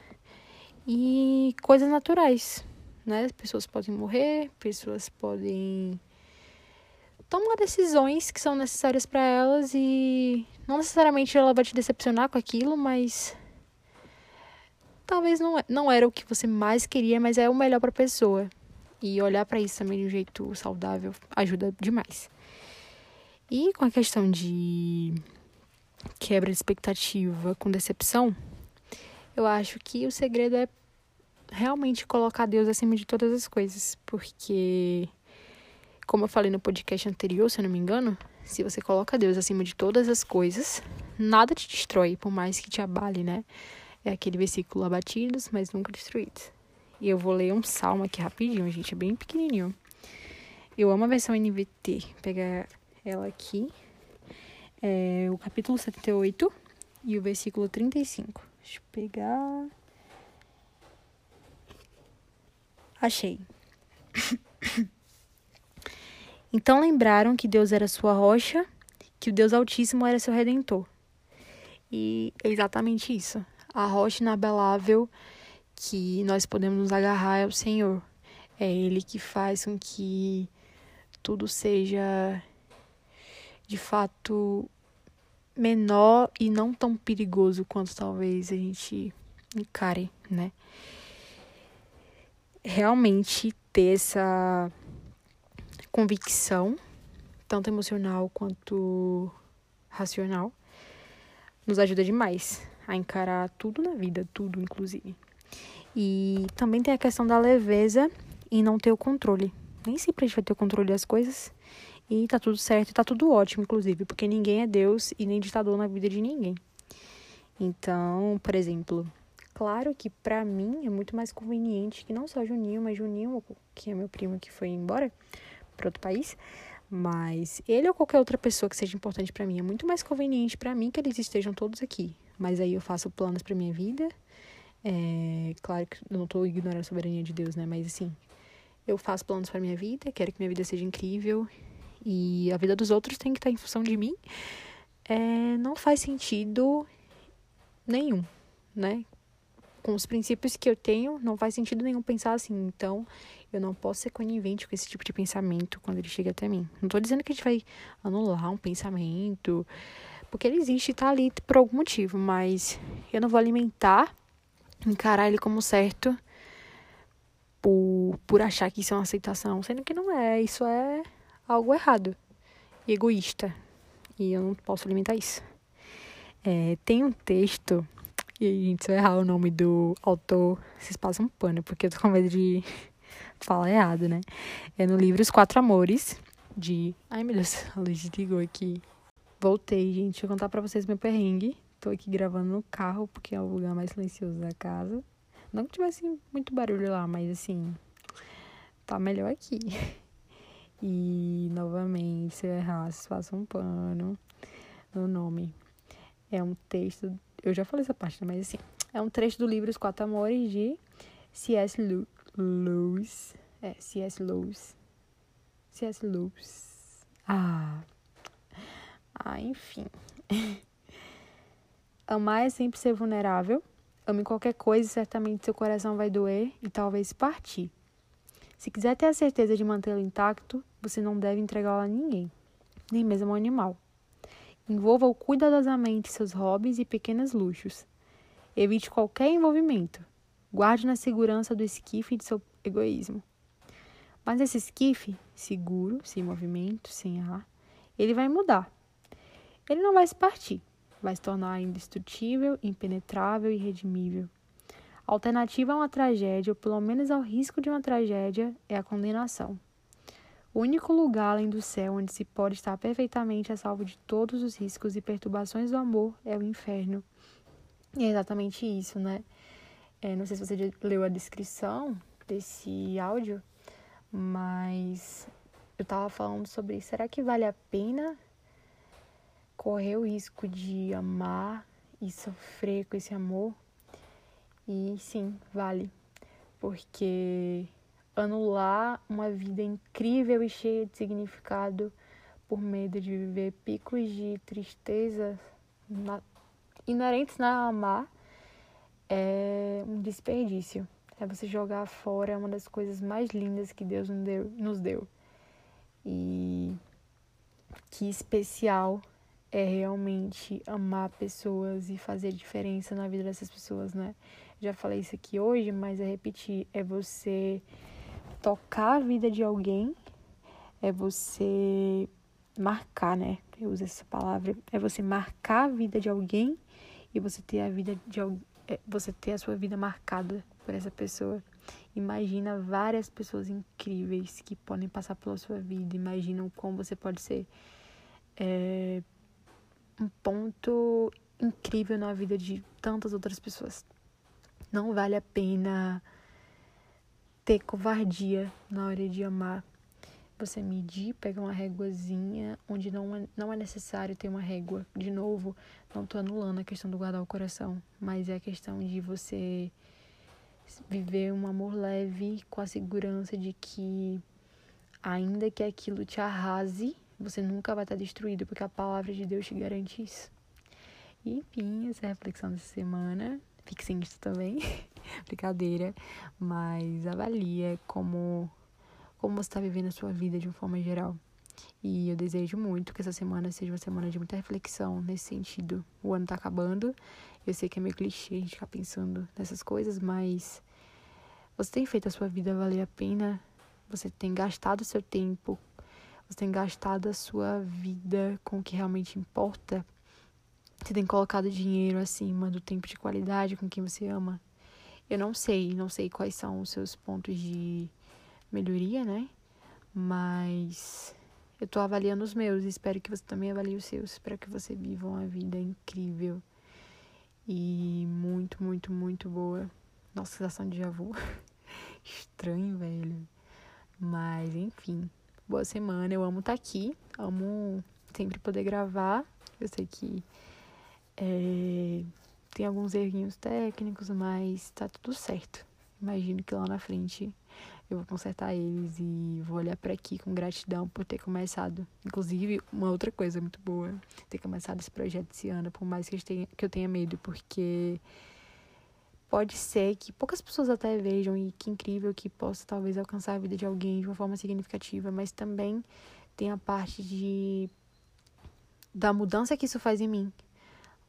E 0.88 1.56
coisas 1.64 1.90
naturais, 1.90 2.64
né? 3.10 3.28
Pessoas 3.36 3.68
podem 3.68 3.94
morrer, 3.94 4.50
pessoas 4.60 5.10
podem 5.10 6.00
tomar 7.28 7.56
decisões 7.56 8.32
que 8.32 8.40
são 8.40 8.56
necessárias 8.56 9.06
para 9.06 9.22
elas 9.22 9.74
e 9.74 10.46
não 10.68 10.78
necessariamente 10.78 11.38
ela 11.38 11.54
vai 11.54 11.64
te 11.64 11.76
decepcionar 11.76 12.30
com 12.30 12.38
aquilo, 12.38 12.78
mas 12.78 13.36
talvez 15.06 15.40
não, 15.40 15.58
é, 15.58 15.66
não 15.68 15.92
era 15.92 16.08
o 16.08 16.12
que 16.12 16.24
você 16.28 16.48
mais 16.48 16.86
queria, 16.86 17.20
mas 17.20 17.38
é 17.38 17.50
o 17.50 17.56
melhor 17.56 17.80
para 17.80 17.90
a 17.90 17.94
pessoa. 17.94 18.50
E 19.02 19.22
olhar 19.22 19.46
para 19.46 19.60
isso 19.60 19.78
também 19.78 20.00
de 20.00 20.06
um 20.06 20.10
jeito 20.10 20.54
saudável 20.56 21.14
ajuda 21.36 21.74
demais. 21.80 22.30
E 23.50 23.74
com 23.74 23.86
a 23.86 23.92
questão 23.92 24.30
de 24.30 25.16
quebra 26.20 26.52
de 26.52 26.56
expectativa 26.56 27.56
com 27.56 27.72
decepção, 27.72 28.36
eu 29.36 29.46
acho 29.46 29.80
que 29.80 30.06
o 30.06 30.12
segredo 30.12 30.56
é 30.56 30.68
realmente 31.52 32.06
colocar 32.06 32.46
Deus 32.46 32.68
acima 32.68 32.96
de 32.96 33.06
todas 33.06 33.32
as 33.32 33.48
coisas, 33.48 33.98
porque 34.06 35.08
como 36.06 36.24
eu 36.24 36.28
falei 36.28 36.50
no 36.50 36.60
podcast 36.60 37.08
anterior, 37.08 37.50
se 37.50 37.60
eu 37.60 37.64
não 37.64 37.70
me 37.70 37.78
engano, 37.78 38.18
se 38.44 38.64
você 38.64 38.82
coloca 38.82 39.18
Deus 39.18 39.38
acima 39.38 39.64
de 39.64 39.76
todas 39.76 40.10
as 40.10 40.24
coisas, 40.24 40.82
nada 41.18 41.54
te 41.54 41.68
destrói, 41.68 42.18
por 42.18 42.32
mais 42.32 42.60
que 42.60 42.70
te 42.70 42.82
abale, 42.82 43.24
né? 43.24 43.44
É 44.04 44.12
aquele 44.12 44.38
versículo 44.38 44.86
abatidos, 44.86 45.50
mas 45.52 45.72
nunca 45.72 45.92
destruídos. 45.92 46.52
E 47.00 47.10
eu 47.10 47.18
vou 47.18 47.34
ler 47.34 47.54
um 47.54 47.62
salmo 47.62 48.04
aqui 48.04 48.22
rapidinho, 48.22 48.70
gente, 48.72 48.94
é 48.94 48.98
bem 48.98 49.16
pequenininho. 49.16 49.74
Eu 50.78 50.90
amo 50.90 51.04
a 51.04 51.08
versão 51.08 51.36
NVT. 51.36 52.04
Pegar 52.22 52.68
ela 53.04 53.28
aqui. 53.28 53.68
É 54.82 55.28
o 55.30 55.38
capítulo 55.38 55.78
78 55.78 56.52
e 57.04 57.18
o 57.18 57.22
versículo 57.22 57.68
35. 57.68 58.42
Deixa 58.64 58.80
eu 58.80 58.84
pegar. 58.92 59.79
Achei. 63.02 63.40
então 66.52 66.82
lembraram 66.82 67.36
que 67.36 67.48
Deus 67.48 67.72
era 67.72 67.88
sua 67.88 68.14
rocha, 68.14 68.66
que 69.20 69.30
o 69.30 69.34
Deus 69.34 69.54
Altíssimo 69.54 70.06
era 70.06 70.20
seu 70.20 70.34
redentor. 70.34 70.86
E 71.92 72.34
é 72.44 72.50
exatamente 72.50 73.16
isso 73.16 73.44
a 73.74 73.86
rocha 73.86 74.24
inabelável 74.24 75.10
que 75.76 76.24
nós 76.24 76.46
podemos 76.46 76.80
nos 76.80 76.92
agarrar 76.92 77.38
é 77.38 77.46
o 77.46 77.52
Senhor. 77.52 78.02
É 78.60 78.70
Ele 78.70 79.02
que 79.02 79.20
faz 79.20 79.66
com 79.66 79.78
que 79.78 80.50
tudo 81.24 81.48
seja 81.48 82.42
de 83.68 83.78
fato 83.78 84.70
menor 85.56 86.30
e 86.40 86.50
não 86.50 86.74
tão 86.74 86.98
perigoso 86.98 87.64
quanto 87.66 87.96
talvez 87.96 88.52
a 88.52 88.56
gente 88.56 89.14
encare, 89.56 90.12
né? 90.30 90.52
Realmente 92.64 93.54
ter 93.72 93.94
essa 93.94 94.72
convicção, 95.92 96.76
tanto 97.48 97.70
emocional 97.70 98.30
quanto 98.34 99.32
racional, 99.88 100.52
nos 101.66 101.80
ajuda 101.80 102.04
demais 102.04 102.62
a 102.88 102.96
encarar 102.96 103.50
tudo 103.52 103.82
na 103.82 103.94
vida, 103.94 104.28
tudo 104.34 104.60
inclusive. 104.60 105.16
E 105.96 106.46
também 106.56 106.82
tem 106.82 106.94
a 106.94 106.98
questão 106.98 107.26
da 107.26 107.40
leveza 107.40 108.10
e 108.52 108.62
não 108.62 108.78
ter 108.78 108.92
o 108.92 108.98
controle. 108.98 109.54
Nem 109.86 109.98
sempre 109.98 110.26
a 110.26 110.28
gente 110.28 110.36
vai 110.36 110.44
ter 110.44 110.54
o 110.54 110.56
controle 110.56 110.90
das 110.90 111.06
coisas 111.06 111.52
e 112.10 112.28
tá 112.28 112.40
tudo 112.40 112.58
certo, 112.58 112.94
tá 112.94 113.04
tudo 113.04 113.32
ótimo, 113.32 113.64
inclusive, 113.64 114.04
porque 114.06 114.28
ninguém 114.28 114.62
é 114.62 114.68
Deus 114.68 115.14
e 115.18 115.26
nem 115.26 115.40
ditador 115.40 115.78
na 115.78 115.88
vida 115.88 116.10
de 116.10 116.22
ninguém. 116.22 116.56
Então, 117.60 118.40
por 118.42 118.56
exemplo, 118.56 119.06
claro 119.54 119.94
que 119.96 120.10
para 120.10 120.44
mim 120.46 120.86
é 120.86 120.90
muito 120.90 121.16
mais 121.16 121.32
conveniente 121.32 122.06
que 122.06 122.14
não 122.14 122.28
só 122.28 122.46
Juninho, 122.46 122.82
mas 122.82 122.98
Juninho, 122.98 123.44
que 123.76 123.92
é 123.92 123.96
meu 123.96 124.10
primo 124.10 124.40
que 124.40 124.52
foi 124.52 124.70
embora 124.70 125.12
para 125.76 125.88
outro 125.88 126.00
país, 126.00 126.38
mas 126.90 127.62
ele 127.68 127.88
ou 127.88 127.94
qualquer 127.94 128.18
outra 128.20 128.38
pessoa 128.38 128.70
que 128.70 128.76
seja 128.76 128.96
importante 128.96 129.32
para 129.32 129.46
mim 129.46 129.60
é 129.60 129.62
muito 129.62 129.86
mais 129.86 130.02
conveniente 130.02 130.58
para 130.58 130.74
mim 130.74 130.90
que 130.90 131.00
eles 131.00 131.18
estejam 131.20 131.54
todos 131.54 131.82
aqui, 131.82 132.16
mas 132.38 132.60
aí 132.60 132.74
eu 132.74 132.82
faço 132.82 133.10
planos 133.10 133.44
para 133.44 133.56
minha 133.56 133.74
vida. 133.74 134.10
É, 134.84 135.54
claro 135.62 135.86
que 135.86 135.98
eu 136.10 136.18
não 136.18 136.26
tô 136.26 136.46
ignorando 136.46 136.80
a 136.80 136.84
soberania 136.84 137.22
de 137.22 137.34
Deus, 137.34 137.56
né? 137.56 137.66
Mas 137.66 137.86
assim, 137.86 138.16
eu 138.88 138.98
faço 138.98 139.26
planos 139.26 139.50
para 139.50 139.60
minha 139.60 139.76
vida, 139.76 140.12
quero 140.12 140.32
que 140.32 140.40
minha 140.40 140.50
vida 140.50 140.64
seja 140.64 140.84
incrível 140.84 141.48
e 142.04 142.52
a 142.52 142.58
vida 142.58 142.76
dos 142.76 142.92
outros 142.92 143.18
tem 143.18 143.34
que 143.34 143.40
estar 143.40 143.50
em 143.50 143.58
função 143.58 143.84
de 143.84 143.96
mim. 143.96 144.16
É, 145.06 145.58
não 145.58 145.76
faz 145.76 146.00
sentido 146.00 146.86
nenhum, 147.86 148.24
né? 148.76 149.04
Com 149.90 149.96
os 149.96 150.06
princípios 150.06 150.56
que 150.56 150.70
eu 150.70 150.76
tenho, 150.76 151.18
não 151.18 151.36
faz 151.36 151.56
sentido 151.56 151.84
nenhum 151.84 152.04
pensar 152.04 152.34
assim. 152.34 152.54
Então, 152.68 153.08
eu 153.52 153.60
não 153.60 153.74
posso 153.74 154.02
ser 154.02 154.12
conivente 154.12 154.68
com 154.68 154.76
esse 154.76 154.88
tipo 154.88 155.04
de 155.04 155.12
pensamento 155.12 155.80
quando 155.80 155.98
ele 155.98 156.08
chega 156.08 156.30
até 156.30 156.48
mim. 156.48 156.70
Não 156.80 156.88
tô 156.88 157.00
dizendo 157.00 157.24
que 157.24 157.32
a 157.32 157.36
gente 157.36 157.44
vai 157.44 157.64
anular 158.04 158.52
um 158.52 158.56
pensamento, 158.56 159.66
porque 160.30 160.46
ele 160.46 160.58
existe 160.58 160.92
e 160.92 160.94
tá 160.94 161.10
ali 161.10 161.32
por 161.48 161.58
algum 161.58 161.78
motivo, 161.78 162.20
mas 162.20 162.80
eu 163.12 163.20
não 163.20 163.28
vou 163.28 163.40
alimentar, 163.40 164.16
encarar 164.86 165.28
ele 165.28 165.40
como 165.40 165.60
certo 165.60 166.16
por, 167.60 168.20
por 168.28 168.44
achar 168.44 168.70
que 168.70 168.82
isso 168.82 168.94
é 168.94 168.98
uma 168.98 169.02
aceitação, 169.02 169.64
sendo 169.64 169.84
que 169.84 169.92
não 169.92 170.16
é, 170.16 170.40
isso 170.40 170.64
é 170.64 171.02
algo 171.48 171.74
errado 171.74 172.16
e 172.88 172.94
egoísta. 172.94 173.52
E 174.20 174.34
eu 174.34 174.44
não 174.44 174.54
posso 174.54 174.88
alimentar 174.88 175.16
isso. 175.16 175.42
É, 176.44 176.78
tem 176.86 177.04
um 177.04 177.12
texto, 177.12 177.84
e 178.40 178.66
gente, 178.66 178.86
se 178.86 178.92
eu 178.92 178.96
errar 178.96 179.18
o 179.18 179.26
nome 179.26 179.52
do 179.52 179.96
autor, 180.02 180.58
vocês 180.78 180.96
passam 180.96 181.28
pano, 181.28 181.62
porque 181.62 181.88
eu 181.88 181.90
tô 181.90 182.00
com 182.00 182.08
medo 182.08 182.30
de 182.30 182.64
falar 183.42 183.70
errado, 183.70 184.08
né? 184.08 184.22
É 184.78 184.88
no 184.88 184.96
livro 184.96 185.22
Os 185.22 185.30
Quatro 185.30 185.60
Amores, 185.60 186.22
de. 186.56 186.96
Ai 187.10 187.24
meu 187.24 187.36
Deus, 187.36 187.66
a 187.76 187.80
luz 187.80 188.00
desligou 188.02 188.40
aqui. 188.40 188.82
Voltei, 189.42 189.94
gente. 189.94 190.14
Deixa 190.14 190.26
eu 190.26 190.30
contar 190.30 190.48
pra 190.48 190.62
vocês 190.62 190.86
meu 190.86 190.98
perrengue. 190.98 191.58
Tô 191.82 191.90
aqui 191.90 192.10
gravando 192.10 192.50
no 192.50 192.64
carro, 192.64 193.08
porque 193.08 193.36
é 193.36 193.42
o 193.42 193.46
lugar 193.46 193.76
mais 193.76 193.92
silencioso 193.92 194.40
da 194.40 194.52
casa. 194.58 195.04
Não 195.52 195.66
que 195.66 195.74
tivesse 195.74 196.20
muito 196.32 196.54
barulho 196.54 196.92
lá, 196.92 197.08
mas 197.08 197.30
assim. 197.30 197.76
Tá 198.86 199.00
melhor 199.00 199.32
aqui. 199.32 199.60
E, 200.82 201.50
novamente, 201.52 202.34
se 202.34 202.48
eu 202.48 202.54
errar, 202.54 202.86
vocês 202.86 203.06
façam 203.06 203.40
um 203.40 203.46
pano 203.46 204.18
no 204.96 205.08
nome. 205.10 205.54
É 206.32 206.42
um 206.42 206.56
texto. 206.70 207.20
Eu 207.44 207.54
já 207.54 207.64
falei 207.64 207.84
essa 207.84 207.94
parte, 207.94 208.24
mas 208.26 208.42
assim. 208.42 208.58
É 208.94 209.02
um 209.02 209.10
trecho 209.10 209.38
do 209.38 209.48
livro 209.48 209.70
Os 209.70 209.78
Quatro 209.78 210.04
Amores 210.04 210.52
de 210.52 210.78
C.S. 211.32 211.82
Lewis. 212.38 213.36
É, 213.62 213.76
C.S. 213.80 214.22
Lewis. 214.22 214.76
C.S. 215.72 216.06
Lewis. 216.06 217.06
Ah. 217.28 217.82
Ah, 219.14 219.40
enfim. 219.40 219.86
Amar 222.08 222.46
é 222.46 222.50
sempre 222.50 222.80
ser 222.80 222.94
vulnerável. 222.94 223.64
Ame 224.08 224.24
qualquer 224.24 224.54
coisa 224.54 224.90
e 224.90 224.92
certamente 224.92 225.46
seu 225.46 225.54
coração 225.54 225.96
vai 225.96 226.10
doer 226.10 226.52
e 226.64 226.70
talvez 226.70 227.14
partir. 227.14 227.72
Se 228.58 228.72
quiser 228.72 228.96
ter 228.96 229.06
a 229.06 229.14
certeza 229.14 229.56
de 229.56 229.64
mantê-lo 229.64 230.00
intacto, 230.00 230.64
você 230.82 231.00
não 231.02 231.18
deve 231.18 231.40
entregá-lo 231.40 231.82
a 231.82 231.88
ninguém, 231.88 232.32
nem 232.92 233.04
mesmo 233.04 233.30
ao 233.30 233.36
animal. 233.36 233.78
Envolva-o 234.70 235.16
cuidadosamente 235.16 236.12
seus 236.12 236.32
hobbies 236.32 236.78
e 236.78 236.86
pequenos 236.86 237.34
luxos. 237.34 237.86
Evite 238.56 238.90
qualquer 238.90 239.30
envolvimento. 239.30 240.06
Guarde 240.54 240.86
na 240.86 240.96
segurança 240.96 241.56
do 241.56 241.64
esquife 241.64 242.16
de 242.16 242.24
seu 242.24 242.42
egoísmo. 242.64 243.24
Mas 244.24 244.40
esse 244.40 244.58
esquife, 244.58 245.18
seguro, 245.34 246.00
sem 246.04 246.22
movimento, 246.24 246.90
sem 246.90 247.20
ar, 247.20 247.48
ele 247.98 248.14
vai 248.14 248.30
mudar 248.30 248.72
ele 249.70 249.84
não 249.84 249.94
vai 249.94 250.06
se 250.08 250.16
partir, 250.16 250.60
vai 251.00 251.16
se 251.16 251.22
tornar 251.22 251.62
indestrutível, 251.62 252.58
impenetrável 252.64 253.52
e 253.52 253.56
redimível. 253.56 254.28
A 255.06 255.12
alternativa 255.12 255.74
a 255.74 255.76
uma 255.76 255.88
tragédia, 255.88 256.52
ou 256.52 256.56
pelo 256.56 256.82
menos 256.82 257.12
ao 257.12 257.22
risco 257.22 257.62
de 257.62 257.70
uma 257.70 257.80
tragédia, 257.80 258.54
é 258.68 258.76
a 258.76 258.84
condenação. 258.84 259.60
O 260.54 260.62
único 260.62 260.92
lugar 260.92 261.34
além 261.34 261.50
do 261.50 261.62
céu 261.62 261.94
onde 261.94 262.12
se 262.12 262.26
pode 262.26 262.56
estar 262.56 262.76
perfeitamente 262.78 263.52
a 263.52 263.58
salvo 263.58 263.86
de 263.86 263.98
todos 264.00 264.42
os 264.42 264.56
riscos 264.56 264.96
e 264.96 265.02
perturbações 265.02 265.70
do 265.70 265.78
amor 265.78 266.14
é 266.26 266.36
o 266.36 266.42
inferno. 266.42 267.04
E 267.96 268.06
é 268.06 268.10
exatamente 268.10 268.66
isso, 268.66 269.00
né? 269.00 269.24
É, 270.02 270.16
não 270.16 270.26
sei 270.26 270.38
se 270.38 270.46
você 270.46 270.72
leu 270.82 271.04
a 271.04 271.08
descrição 271.08 271.96
desse 272.28 272.98
áudio, 273.00 273.42
mas 274.12 275.28
eu 275.78 275.86
tava 275.86 276.10
falando 276.10 276.48
sobre 276.48 276.82
será 276.82 277.08
que 277.08 277.22
vale 277.22 277.46
a 277.46 277.54
pena 277.70 278.18
correr 279.56 279.98
o 279.98 280.06
risco 280.06 280.48
de 280.48 280.94
amar 280.94 281.68
e 282.02 282.12
sofrer 282.12 282.86
com 282.86 282.96
esse 282.96 283.14
amor 283.14 283.54
E 284.68 284.96
sim, 285.00 285.38
vale. 285.54 285.92
Porque 286.60 287.68
anular 288.20 289.02
uma 289.10 289.30
vida 289.30 289.62
incrível 289.62 290.44
e 290.44 290.50
cheia 290.50 290.86
de 290.86 290.98
significado 290.98 291.92
por 292.48 292.60
medo 292.60 293.00
de 293.00 293.10
viver 293.10 293.54
picos 293.64 294.10
de 294.10 294.40
tristeza 294.46 295.40
na, 295.88 296.22
inerentes 296.88 297.38
na 297.38 297.68
amar 297.68 298.08
é 299.08 299.84
um 299.88 300.02
desperdício. 300.02 300.88
É 301.20 301.26
você 301.26 301.48
jogar 301.48 301.86
fora 301.86 302.38
uma 302.38 302.48
das 302.48 302.68
coisas 302.68 303.02
mais 303.02 303.30
lindas 303.32 303.72
que 303.72 303.84
Deus 303.84 304.08
nos 304.08 304.24
deu. 304.24 304.52
Nos 304.52 304.80
deu. 304.80 305.08
E 306.06 306.74
que 307.92 308.10
especial 308.10 309.02
é 309.52 309.64
realmente 309.66 310.62
amar 310.66 311.10
pessoas 311.10 311.90
e 311.90 311.98
fazer 311.98 312.32
diferença 312.32 312.96
na 312.96 313.08
vida 313.08 313.24
dessas 313.24 313.50
pessoas, 313.50 313.94
né? 313.94 314.16
Já 314.62 314.74
falei 314.74 315.00
isso 315.00 315.16
aqui 315.16 315.40
hoje, 315.40 315.72
mas 315.72 316.00
é 316.00 316.06
repetir, 316.06 316.68
é 316.74 316.84
você 316.84 317.62
tocar 318.42 318.98
a 318.98 319.00
vida 319.00 319.30
de 319.30 319.44
alguém, 319.44 319.96
é 320.82 320.92
você 320.92 322.08
marcar, 322.58 323.16
né? 323.16 323.38
Eu 323.60 323.70
uso 323.70 323.84
essa 323.84 324.06
palavra, 324.06 324.56
é 324.72 324.80
você 324.80 325.02
marcar 325.02 325.66
a 325.66 325.68
vida 325.68 326.00
de 326.00 326.10
alguém 326.10 326.58
e 327.14 327.20
você 327.20 327.42
ter 327.42 327.62
a 327.62 327.70
vida 327.70 328.00
de 328.08 328.20
é, 328.68 328.80
você 328.88 329.12
ter 329.12 329.34
a 329.34 329.38
sua 329.38 329.56
vida 329.56 329.76
marcada 329.76 330.44
por 330.66 330.74
essa 330.74 330.92
pessoa. 330.92 331.44
Imagina 331.96 332.60
várias 332.60 333.10
pessoas 333.10 333.50
incríveis 333.50 334.42
que 334.42 334.56
podem 334.56 334.88
passar 334.88 335.16
pela 335.16 335.38
sua 335.38 335.60
vida. 335.60 335.96
Imagina 335.96 336.50
como 336.56 336.78
você 336.78 336.96
pode 336.96 337.22
ser 337.22 337.46
é, 338.38 339.02
um 340.00 340.08
ponto 340.24 341.12
incrível 341.42 341.98
na 341.98 342.14
vida 342.14 342.38
de 342.38 342.64
tantas 342.82 343.12
outras 343.12 343.40
pessoas. 343.40 343.86
Não 344.72 344.94
vale 344.94 345.16
a 345.16 345.22
pena 345.22 346.02
ter 347.50 347.62
covardia 347.62 348.54
na 348.70 348.86
hora 348.86 349.10
de 349.10 349.24
amar. 349.24 349.64
Você 350.38 350.62
medir, 350.62 351.16
pegar 351.16 351.42
uma 351.42 351.52
réguazinha, 351.52 352.60
onde 352.70 352.92
não 352.92 353.16
é, 353.16 353.28
não 353.36 353.52
é 353.52 353.56
necessário 353.56 354.16
ter 354.16 354.30
uma 354.30 354.40
régua. 354.40 354.86
De 354.96 355.10
novo, 355.10 355.56
não 355.96 356.06
tô 356.06 356.20
anulando 356.20 356.60
a 356.60 356.64
questão 356.64 356.92
do 356.92 356.96
guardar 357.00 357.20
o 357.20 357.26
coração, 357.26 357.82
mas 358.00 358.30
é 358.30 358.36
a 358.36 358.40
questão 358.40 358.78
de 358.78 359.02
você 359.02 359.72
viver 360.88 361.34
um 361.34 361.48
amor 361.48 361.74
leve 361.74 362.44
com 362.52 362.62
a 362.62 362.68
segurança 362.68 363.36
de 363.36 363.52
que, 363.60 364.22
ainda 365.02 365.50
que 365.50 365.64
aquilo 365.64 366.06
te 366.06 366.22
arrase, 366.22 366.96
você 367.20 367.42
nunca 367.42 367.74
vai 367.74 367.84
estar 367.84 367.96
destruído, 367.96 368.46
porque 368.46 368.64
a 368.64 368.70
palavra 368.70 369.12
de 369.12 369.26
Deus 369.26 369.48
te 369.48 369.56
garante 369.56 370.04
isso. 370.04 370.30
E, 371.26 371.40
enfim, 371.40 371.90
essa 371.90 372.06
é 372.06 372.10
a 372.10 372.10
reflexão 372.10 372.52
dessa 372.52 372.72
semana. 372.76 373.42
Fique 373.70 373.86
sem 373.86 374.00
isso 374.00 374.20
também. 374.20 374.58
Brincadeira. 375.28 375.94
Mas 376.40 377.06
avalia 377.06 377.80
como, 377.86 378.50
como 379.20 379.36
você 379.36 379.42
está 379.42 379.60
vivendo 379.60 379.86
a 379.86 379.92
sua 379.92 380.12
vida 380.12 380.40
de 380.40 380.48
uma 380.48 380.54
forma 380.54 380.82
geral. 380.82 381.16
E 381.84 382.10
eu 382.10 382.16
desejo 382.16 382.58
muito 382.58 382.94
que 382.94 383.02
essa 383.02 383.14
semana 383.14 383.52
seja 383.52 383.72
uma 383.72 383.78
semana 383.78 384.10
de 384.10 384.18
muita 384.18 384.36
reflexão 384.36 385.02
nesse 385.04 385.26
sentido. 385.26 385.86
O 386.02 386.16
ano 386.16 386.26
tá 386.26 386.34
acabando. 386.34 386.96
Eu 387.46 387.54
sei 387.54 387.70
que 387.70 387.78
é 387.78 387.82
meio 387.82 387.96
clichê 387.96 388.36
a 388.36 388.40
gente 388.40 388.56
ficar 388.56 388.68
pensando 388.68 389.28
nessas 389.38 389.62
coisas, 389.62 390.00
mas 390.00 390.64
você 391.56 391.72
tem 391.72 391.86
feito 391.86 392.08
a 392.08 392.12
sua 392.12 392.28
vida 392.28 392.56
valer 392.56 392.82
a 392.82 392.88
pena? 392.88 393.40
Você 393.88 394.10
tem 394.10 394.34
gastado 394.34 394.82
o 394.82 394.86
seu 394.86 395.02
tempo 395.02 395.60
você 396.30 396.38
tem 396.38 396.52
gastado 396.52 397.10
a 397.10 397.14
sua 397.14 397.60
vida 397.60 398.40
com 398.44 398.60
o 398.60 398.64
que 398.64 398.76
realmente 398.76 399.18
importa? 399.18 399.84
Você 400.84 400.94
tem 400.94 401.06
colocado 401.06 401.50
dinheiro 401.50 401.98
acima 401.98 402.50
do 402.50 402.60
tempo 402.60 402.88
de 402.88 402.98
qualidade 402.98 403.56
com 403.56 403.70
quem 403.70 403.84
você 403.84 404.08
ama? 404.08 404.40
Eu 405.10 405.18
não 405.18 405.34
sei, 405.34 405.74
não 405.74 405.90
sei 405.90 406.10
quais 406.10 406.36
são 406.36 406.62
os 406.62 406.70
seus 406.70 406.96
pontos 406.96 407.36
de 407.36 407.88
melhoria, 408.52 409.04
né? 409.04 409.30
Mas 409.94 411.16
eu 411.60 411.68
tô 411.68 411.80
avaliando 411.80 412.24
os 412.24 412.34
meus 412.34 412.64
e 412.64 412.68
espero 412.68 413.02
que 413.02 413.10
você 413.10 413.24
também 413.24 413.52
avalie 413.52 413.76
os 413.76 413.86
seus. 413.86 414.14
Espero 414.14 414.38
que 414.38 414.50
você 414.50 414.76
viva 414.76 415.08
uma 415.08 415.26
vida 415.26 415.58
incrível 415.58 416.42
e 417.48 418.06
muito, 418.08 418.64
muito, 418.64 418.92
muito 418.92 419.30
boa. 419.30 419.70
Nossa, 420.14 420.38
sensação 420.38 420.70
de 420.70 420.78
javô. 420.78 421.14
Estranho, 422.04 422.78
velho. 422.78 423.28
Mas, 424.00 424.56
enfim 424.56 425.10
boa 425.50 425.66
semana. 425.66 426.14
Eu 426.14 426.24
amo 426.24 426.40
estar 426.40 426.56
tá 426.56 426.62
aqui, 426.62 426.96
amo 427.18 427.84
sempre 428.14 428.38
poder 428.38 428.64
gravar. 428.64 429.26
Eu 429.60 429.68
sei 429.68 429.88
que 429.88 430.24
é, 431.22 432.04
tem 432.52 432.66
alguns 432.66 432.94
errinhos 432.94 433.36
técnicos, 433.36 434.10
mas 434.10 434.70
tá 434.72 434.88
tudo 434.88 435.14
certo. 435.14 435.66
Imagino 436.02 436.42
que 436.42 436.56
lá 436.56 436.66
na 436.66 436.80
frente 436.80 437.32
eu 437.90 437.98
vou 437.98 438.06
consertar 438.06 438.54
eles 438.54 439.00
e 439.00 439.42
vou 439.46 439.58
olhar 439.58 439.76
para 439.76 439.94
aqui 439.94 440.18
com 440.18 440.34
gratidão 440.34 440.88
por 440.88 441.04
ter 441.04 441.20
começado. 441.20 441.86
Inclusive, 442.06 442.62
uma 442.72 442.90
outra 442.90 443.12
coisa 443.12 443.42
muito 443.42 443.60
boa, 443.60 443.94
ter 444.30 444.38
começado 444.38 444.80
esse 444.80 444.92
projeto 444.92 445.28
esse 445.34 445.50
ano, 445.50 445.70
por 445.72 445.86
mais 445.86 446.08
que 446.08 446.16
eu 446.16 446.22
tenha, 446.22 446.48
que 446.56 446.64
eu 446.64 446.70
tenha 446.70 446.88
medo, 446.88 447.18
porque 447.18 448.00
pode 449.30 449.58
ser 449.58 449.96
que 449.98 450.14
poucas 450.14 450.40
pessoas 450.40 450.70
até 450.70 450.98
vejam 450.98 451.36
e 451.36 451.52
que 451.52 451.70
incrível 451.70 452.14
que 452.14 452.30
possa 452.30 452.66
talvez 452.66 452.98
alcançar 452.98 453.34
a 453.34 453.40
vida 453.40 453.58
de 453.58 453.66
alguém 453.66 454.02
de 454.02 454.08
uma 454.08 454.16
forma 454.16 454.38
significativa, 454.38 455.12
mas 455.12 455.32
também 455.32 455.84
tem 456.38 456.52
a 456.52 456.58
parte 456.58 457.04
de 457.04 457.70
da 458.94 459.14
mudança 459.14 459.58
que 459.58 459.66
isso 459.66 459.80
faz 459.80 460.00
em 460.00 460.08
mim. 460.08 460.32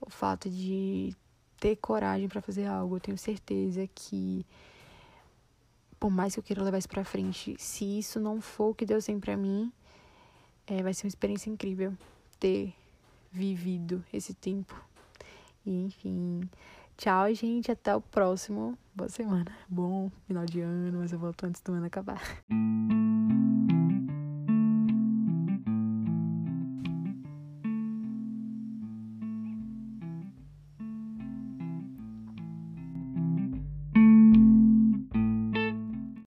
O 0.01 0.11
fato 0.11 0.49
de 0.49 1.15
ter 1.59 1.77
coragem 1.77 2.29
para 2.29 2.41
fazer 2.41 2.67
algo, 2.67 2.97
eu 2.97 3.01
tenho 3.01 3.19
certeza 3.19 3.87
que 3.95 4.47
por 5.99 6.11
mais 6.11 6.33
que 6.33 6.41
eu 6.41 6.45
queira 6.45 6.63
levar 6.63 6.79
isso 6.79 6.89
para 6.89 7.05
frente, 7.05 7.55
se 7.59 7.99
isso 7.99 8.19
não 8.19 8.41
for 8.41 8.71
o 8.71 8.75
que 8.75 8.87
Deus 8.87 9.05
tem 9.05 9.21
para 9.21 9.37
mim, 9.37 9.71
é, 10.67 10.83
vai 10.83 10.95
ser 10.95 11.05
uma 11.07 11.11
experiência 11.11 11.51
incrível 11.51 11.93
ter 12.39 12.75
vivido 13.31 14.03
esse 14.11 14.33
tempo. 14.33 14.75
E, 15.67 15.85
enfim, 15.85 16.49
Tchau, 17.01 17.33
gente. 17.33 17.73
Até 17.73 17.97
o 17.97 18.01
próximo. 18.03 18.77
Boa 18.95 19.09
semana. 19.09 19.51
Bom 19.67 20.11
final 20.27 20.45
de 20.45 20.61
ano, 20.61 20.99
mas 20.99 21.11
eu 21.11 21.19
volto 21.19 21.47
antes 21.47 21.63
do 21.63 21.73
ano 21.73 21.87
acabar. 21.87 22.21